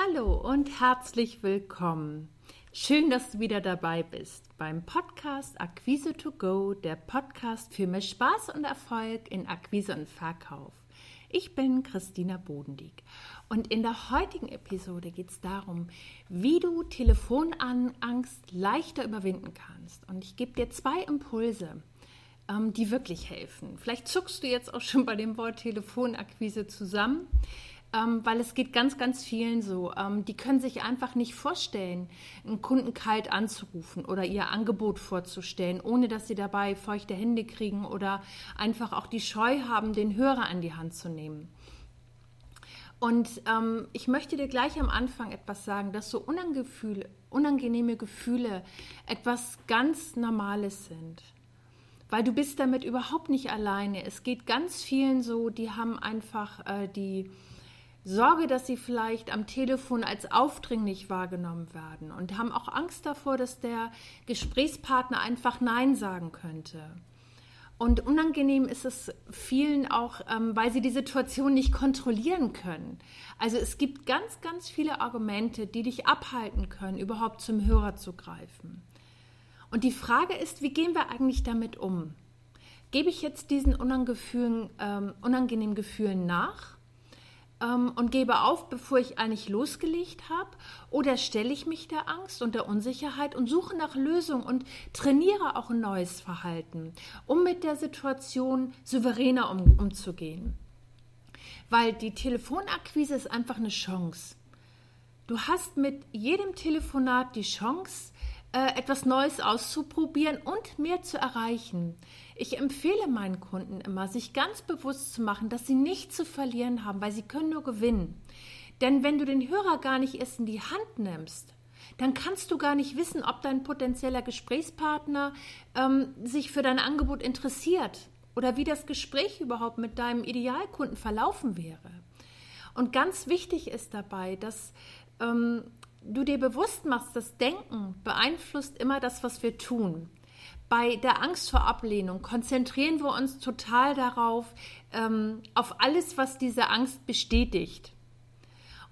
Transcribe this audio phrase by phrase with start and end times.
[0.00, 2.28] Hallo und herzlich willkommen.
[2.72, 8.00] Schön, dass du wieder dabei bist beim Podcast Akquise to Go, der Podcast für mehr
[8.00, 10.72] Spaß und Erfolg in Akquise und Verkauf.
[11.28, 13.02] Ich bin Christina Bodendieck
[13.48, 15.88] und in der heutigen Episode geht es darum,
[16.28, 20.08] wie du Telefonangst leichter überwinden kannst.
[20.08, 21.82] Und ich gebe dir zwei Impulse,
[22.48, 23.76] ähm, die wirklich helfen.
[23.78, 27.26] Vielleicht zuckst du jetzt auch schon bei dem Wort Telefonakquise zusammen
[27.94, 29.92] ähm, weil es geht ganz, ganz vielen so.
[29.94, 32.08] Ähm, die können sich einfach nicht vorstellen,
[32.46, 37.86] einen Kunden kalt anzurufen oder ihr Angebot vorzustellen, ohne dass sie dabei feuchte Hände kriegen
[37.86, 38.22] oder
[38.56, 41.48] einfach auch die Scheu haben, den Hörer an die Hand zu nehmen.
[43.00, 46.20] Und ähm, ich möchte dir gleich am Anfang etwas sagen, dass so
[47.30, 48.64] unangenehme Gefühle
[49.06, 51.22] etwas ganz Normales sind.
[52.10, 54.04] Weil du bist damit überhaupt nicht alleine.
[54.04, 57.30] Es geht ganz vielen so, die haben einfach äh, die
[58.08, 63.36] Sorge, dass sie vielleicht am Telefon als aufdringlich wahrgenommen werden und haben auch Angst davor,
[63.36, 63.92] dass der
[64.24, 66.80] Gesprächspartner einfach Nein sagen könnte.
[67.76, 72.98] Und unangenehm ist es vielen auch, ähm, weil sie die Situation nicht kontrollieren können.
[73.38, 78.14] Also es gibt ganz, ganz viele Argumente, die dich abhalten können, überhaupt zum Hörer zu
[78.14, 78.82] greifen.
[79.70, 82.14] Und die Frage ist, wie gehen wir eigentlich damit um?
[82.90, 86.77] Gebe ich jetzt diesen ähm, unangenehmen Gefühlen nach?
[87.62, 90.50] Ähm, und gebe auf, bevor ich eigentlich losgelegt habe?
[90.90, 95.56] Oder stelle ich mich der Angst und der Unsicherheit und suche nach Lösungen und trainiere
[95.56, 96.92] auch ein neues Verhalten,
[97.26, 100.54] um mit der Situation souveräner um, umzugehen?
[101.70, 104.36] Weil die Telefonakquise ist einfach eine Chance.
[105.26, 108.12] Du hast mit jedem Telefonat die Chance,
[108.52, 111.96] äh, etwas Neues auszuprobieren und mehr zu erreichen.
[112.34, 116.84] Ich empfehle meinen Kunden immer, sich ganz bewusst zu machen, dass sie nichts zu verlieren
[116.84, 118.20] haben, weil sie können nur gewinnen.
[118.80, 121.52] Denn wenn du den Hörer gar nicht erst in die Hand nimmst,
[121.98, 125.32] dann kannst du gar nicht wissen, ob dein potenzieller Gesprächspartner
[125.74, 131.56] ähm, sich für dein Angebot interessiert oder wie das Gespräch überhaupt mit deinem Idealkunden verlaufen
[131.56, 131.90] wäre.
[132.74, 134.72] Und ganz wichtig ist dabei, dass
[135.20, 135.64] ähm,
[136.02, 140.08] du dir bewusst machst, das Denken beeinflusst immer das, was wir tun
[140.68, 144.46] bei der Angst vor Ablehnung konzentrieren wir uns total darauf,
[144.92, 147.92] ähm, auf alles, was diese Angst bestätigt.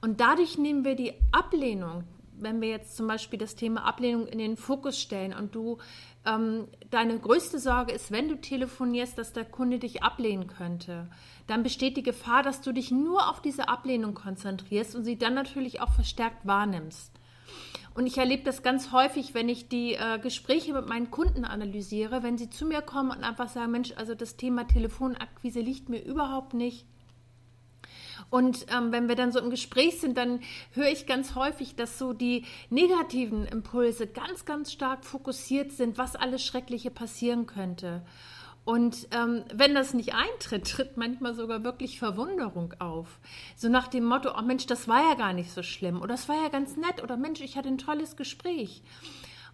[0.00, 2.04] Und dadurch nehmen wir die Ablehnung,
[2.38, 5.78] wenn wir jetzt zum Beispiel das Thema Ablehnung in den Fokus stellen und du
[6.24, 11.08] ähm, deine größte Sorge ist, wenn du telefonierst, dass der Kunde dich ablehnen könnte,
[11.46, 15.34] dann besteht die Gefahr, dass du dich nur auf diese Ablehnung konzentrierst und sie dann
[15.34, 17.12] natürlich auch verstärkt wahrnimmst.
[17.94, 22.22] Und ich erlebe das ganz häufig, wenn ich die äh, Gespräche mit meinen Kunden analysiere,
[22.22, 26.04] wenn sie zu mir kommen und einfach sagen, Mensch, also das Thema Telefonakquise liegt mir
[26.04, 26.86] überhaupt nicht.
[28.30, 30.40] Und ähm, wenn wir dann so im Gespräch sind, dann
[30.72, 36.16] höre ich ganz häufig, dass so die negativen Impulse ganz, ganz stark fokussiert sind, was
[36.16, 38.02] alles Schreckliche passieren könnte.
[38.66, 43.20] Und ähm, wenn das nicht eintritt, tritt manchmal sogar wirklich Verwunderung auf.
[43.54, 46.28] So nach dem Motto, oh Mensch, das war ja gar nicht so schlimm oder das
[46.28, 48.82] war ja ganz nett oder Mensch, ich hatte ein tolles Gespräch.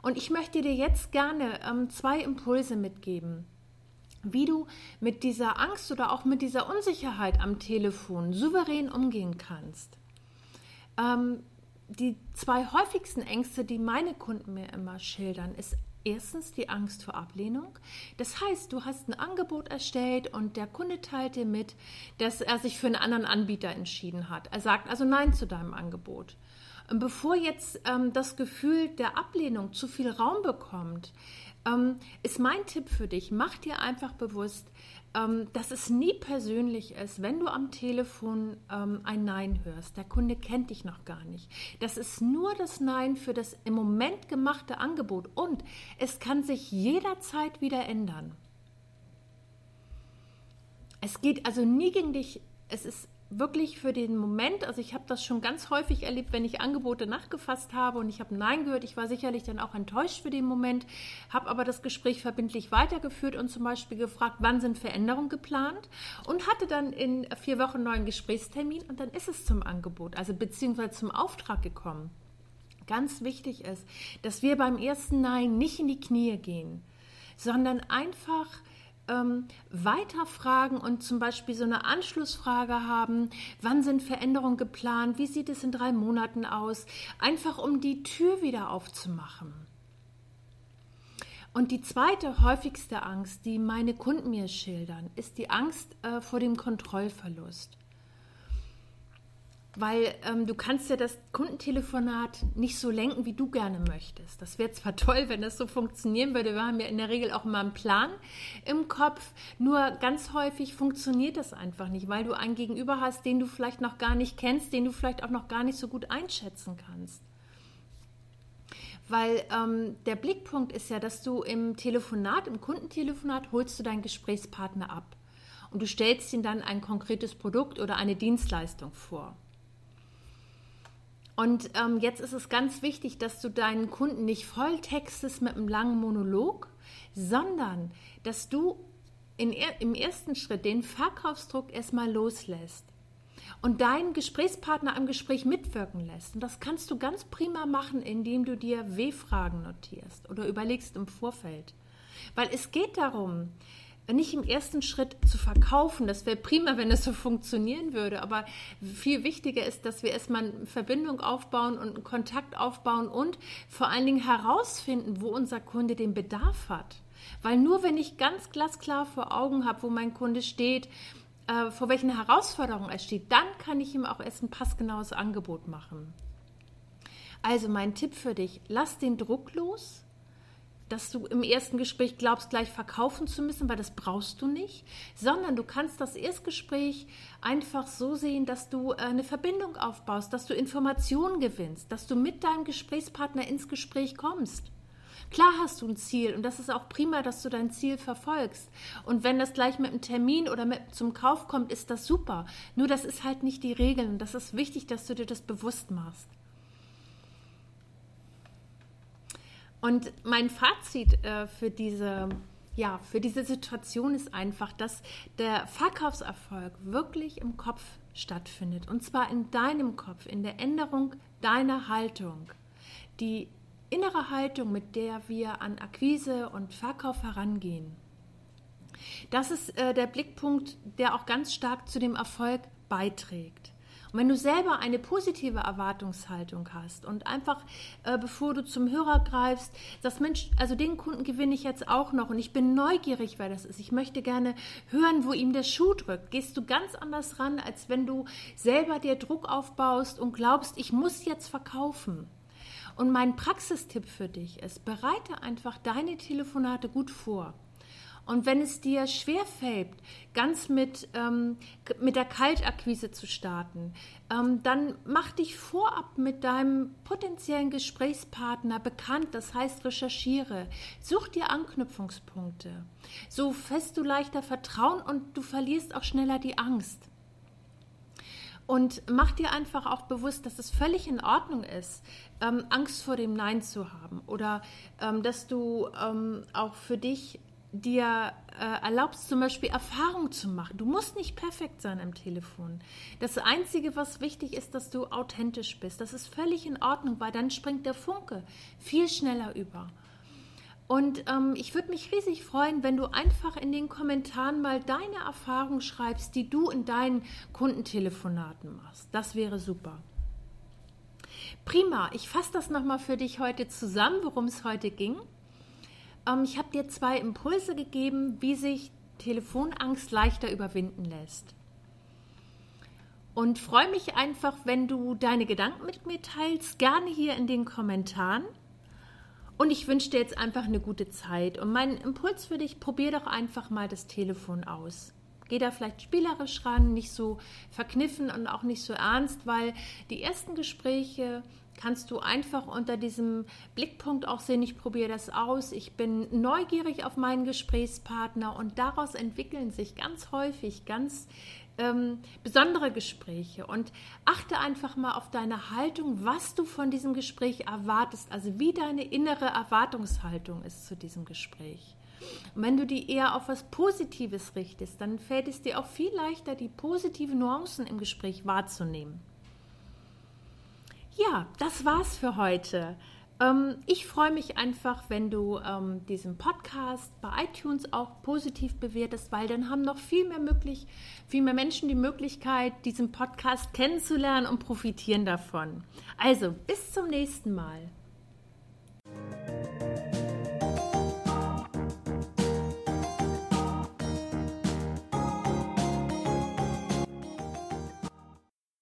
[0.00, 3.46] Und ich möchte dir jetzt gerne ähm, zwei Impulse mitgeben,
[4.22, 4.66] wie du
[5.00, 9.96] mit dieser Angst oder auch mit dieser Unsicherheit am Telefon souverän umgehen kannst.
[10.98, 11.42] Ähm,
[11.88, 17.14] die zwei häufigsten Ängste, die meine Kunden mir immer schildern, ist erstens die Angst vor
[17.14, 17.78] Ablehnung.
[18.16, 21.74] Das heißt, du hast ein Angebot erstellt und der Kunde teilt dir mit,
[22.18, 24.48] dass er sich für einen anderen Anbieter entschieden hat.
[24.52, 26.36] Er sagt also Nein zu deinem Angebot.
[26.94, 31.12] Bevor jetzt ähm, das Gefühl der Ablehnung zu viel Raum bekommt,
[31.66, 34.66] ähm, ist mein Tipp für dich, mach dir einfach bewusst,
[35.14, 39.96] ähm, dass es nie persönlich ist, wenn du am Telefon ähm, ein Nein hörst.
[39.96, 41.50] Der Kunde kennt dich noch gar nicht.
[41.80, 45.62] Das ist nur das Nein für das im Moment gemachte Angebot und
[45.98, 48.34] es kann sich jederzeit wieder ändern.
[51.00, 52.40] Es geht also nie gegen dich.
[52.68, 56.44] Es ist wirklich für den Moment, also ich habe das schon ganz häufig erlebt, wenn
[56.44, 58.84] ich Angebote nachgefasst habe und ich habe Nein gehört.
[58.84, 60.86] Ich war sicherlich dann auch enttäuscht für den Moment,
[61.30, 65.88] habe aber das Gespräch verbindlich weitergeführt und zum Beispiel gefragt, wann sind Veränderungen geplant
[66.26, 70.16] und hatte dann in vier Wochen einen neuen Gesprächstermin und dann ist es zum Angebot,
[70.16, 72.10] also beziehungsweise zum Auftrag gekommen.
[72.86, 73.86] Ganz wichtig ist,
[74.22, 76.82] dass wir beim ersten Nein nicht in die Knie gehen,
[77.36, 78.48] sondern einfach
[79.08, 85.48] ähm, weiterfragen und zum Beispiel so eine Anschlussfrage haben, wann sind Veränderungen geplant, wie sieht
[85.48, 86.86] es in drei Monaten aus,
[87.18, 89.52] einfach um die Tür wieder aufzumachen.
[91.54, 96.40] Und die zweite häufigste Angst, die meine Kunden mir schildern, ist die Angst äh, vor
[96.40, 97.76] dem Kontrollverlust.
[99.76, 104.42] Weil ähm, du kannst ja das Kundentelefonat nicht so lenken, wie du gerne möchtest.
[104.42, 106.52] Das wäre zwar toll, wenn das so funktionieren würde.
[106.52, 108.10] Wir haben ja in der Regel auch immer einen Plan
[108.66, 109.32] im Kopf.
[109.58, 113.80] Nur ganz häufig funktioniert das einfach nicht, weil du einen Gegenüber hast, den du vielleicht
[113.80, 117.22] noch gar nicht kennst, den du vielleicht auch noch gar nicht so gut einschätzen kannst.
[119.08, 124.02] Weil ähm, der Blickpunkt ist ja, dass du im Telefonat, im Kundentelefonat, holst du deinen
[124.02, 125.16] Gesprächspartner ab
[125.70, 129.36] und du stellst ihm dann ein konkretes Produkt oder eine Dienstleistung vor.
[131.34, 135.68] Und ähm, jetzt ist es ganz wichtig, dass du deinen Kunden nicht volltextest mit einem
[135.68, 136.68] langen Monolog,
[137.14, 137.90] sondern
[138.22, 138.76] dass du
[139.36, 142.84] in, im ersten Schritt den Verkaufsdruck erstmal loslässt
[143.62, 146.34] und deinen Gesprächspartner am Gespräch mitwirken lässt.
[146.34, 151.06] Und das kannst du ganz prima machen, indem du dir W-Fragen notierst oder überlegst im
[151.06, 151.74] Vorfeld.
[152.34, 153.48] Weil es geht darum,
[154.10, 156.06] nicht im ersten Schritt zu verkaufen.
[156.06, 158.22] Das wäre prima, wenn es so funktionieren würde.
[158.22, 158.44] Aber
[158.82, 163.38] viel wichtiger ist, dass wir erstmal eine Verbindung aufbauen und einen Kontakt aufbauen und
[163.68, 166.96] vor allen Dingen herausfinden, wo unser Kunde den Bedarf hat.
[167.42, 170.88] Weil nur wenn ich ganz glasklar vor Augen habe, wo mein Kunde steht,
[171.46, 175.68] äh, vor welchen Herausforderungen er steht, dann kann ich ihm auch erst ein passgenaues Angebot
[175.68, 176.12] machen.
[177.42, 180.01] Also mein Tipp für dich, lass den Druck los,
[180.92, 184.84] dass du im ersten Gespräch glaubst, gleich verkaufen zu müssen, weil das brauchst du nicht,
[185.16, 187.06] sondern du kannst das Erstgespräch
[187.40, 192.14] einfach so sehen, dass du äh, eine Verbindung aufbaust, dass du Informationen gewinnst, dass du
[192.14, 194.64] mit deinem Gesprächspartner ins Gespräch kommst.
[195.30, 198.68] Klar hast du ein Ziel und das ist auch prima, dass du dein Ziel verfolgst.
[199.06, 202.44] Und wenn das gleich mit einem Termin oder mit zum Kauf kommt, ist das super.
[202.76, 205.40] Nur das ist halt nicht die Regel und das ist wichtig, dass du dir das
[205.40, 206.28] bewusst machst.
[209.82, 212.30] Und mein Fazit äh, für diese
[212.74, 215.02] ja, für diese Situation ist einfach, dass
[215.36, 217.82] der Verkaufserfolg wirklich im Kopf
[218.14, 218.88] stattfindet.
[218.88, 222.50] Und zwar in deinem Kopf, in der Änderung deiner Haltung.
[223.20, 223.48] Die
[223.90, 227.94] innere Haltung, mit der wir an Akquise und Verkauf herangehen.
[229.30, 233.71] Das ist äh, der Blickpunkt, der auch ganz stark zu dem Erfolg beiträgt.
[234.12, 237.64] Und wenn du selber eine positive Erwartungshaltung hast und einfach,
[238.04, 239.72] äh, bevor du zum Hörer greifst,
[240.02, 243.48] sagst, Mensch, also den Kunden gewinne ich jetzt auch noch und ich bin neugierig, wer
[243.48, 243.80] das ist.
[243.80, 244.54] Ich möchte gerne
[244.90, 246.30] hören, wo ihm der Schuh drückt.
[246.30, 250.92] Gehst du ganz anders ran, als wenn du selber dir Druck aufbaust und glaubst, ich
[250.92, 252.28] muss jetzt verkaufen.
[252.96, 257.54] Und mein Praxistipp für dich ist, bereite einfach deine Telefonate gut vor.
[258.24, 259.88] Und wenn es dir schwerfällt,
[260.32, 261.56] ganz mit, ähm,
[262.00, 263.92] mit der Kaltakquise zu starten,
[264.30, 269.28] ähm, dann mach dich vorab mit deinem potenziellen Gesprächspartner bekannt.
[269.32, 270.68] Das heißt, recherchiere.
[271.00, 272.84] Such dir Anknüpfungspunkte.
[273.28, 277.00] So fest du leichter Vertrauen und du verlierst auch schneller die Angst.
[278.66, 282.04] Und mach dir einfach auch bewusst, dass es völlig in Ordnung ist,
[282.40, 284.62] ähm, Angst vor dem Nein zu haben oder
[285.00, 287.40] ähm, dass du ähm, auch für dich
[287.72, 290.76] dir äh, erlaubst, zum Beispiel Erfahrung zu machen.
[290.76, 292.80] Du musst nicht perfekt sein am Telefon.
[293.18, 296.00] Das Einzige, was wichtig ist, dass du authentisch bist.
[296.00, 298.44] Das ist völlig in Ordnung, weil dann springt der Funke
[298.78, 299.88] viel schneller über.
[300.86, 305.24] Und ähm, ich würde mich riesig freuen, wenn du einfach in den Kommentaren mal deine
[305.24, 307.22] Erfahrung schreibst, die du in deinen
[307.54, 309.08] Kundentelefonaten machst.
[309.12, 309.96] Das wäre super.
[311.64, 315.16] Prima, ich fasse das nochmal für dich heute zusammen, worum es heute ging.
[316.26, 321.54] Ähm, ich habe dir zwei Impulse gegeben, wie sich Telefonangst leichter überwinden lässt.
[323.34, 327.64] Und freue mich einfach, wenn du deine Gedanken mit mir teilst, gerne hier in den
[327.64, 328.44] Kommentaren.
[329.56, 331.56] Und ich wünsche dir jetzt einfach eine gute Zeit.
[331.56, 335.14] Und mein Impuls für dich, probier doch einfach mal das Telefon aus.
[335.48, 337.38] Geh da vielleicht spielerisch ran, nicht so
[337.70, 339.74] verkniffen und auch nicht so ernst, weil
[340.10, 341.42] die ersten Gespräche
[341.80, 347.04] kannst du einfach unter diesem Blickpunkt auch sehen, ich probiere das aus, ich bin neugierig
[347.04, 351.26] auf meinen Gesprächspartner und daraus entwickeln sich ganz häufig ganz
[351.78, 353.92] ähm, besondere Gespräche und
[354.24, 359.04] achte einfach mal auf deine Haltung, was du von diesem Gespräch erwartest, also wie deine
[359.04, 361.96] innere Erwartungshaltung ist zu diesem Gespräch.
[362.54, 366.12] Und wenn du die eher auf was Positives richtest, dann fällt es dir auch viel
[366.14, 369.20] leichter, die positiven Nuancen im Gespräch wahrzunehmen.
[371.16, 372.96] Ja, das war's für heute.
[373.40, 379.32] Ähm, ich freue mich einfach, wenn du ähm, diesen Podcast bei iTunes auch positiv bewertest,
[379.32, 380.86] weil dann haben noch viel mehr möglich,
[381.28, 385.84] viel mehr Menschen die Möglichkeit, diesen Podcast kennenzulernen und profitieren davon.
[386.18, 387.90] Also, bis zum nächsten Mal.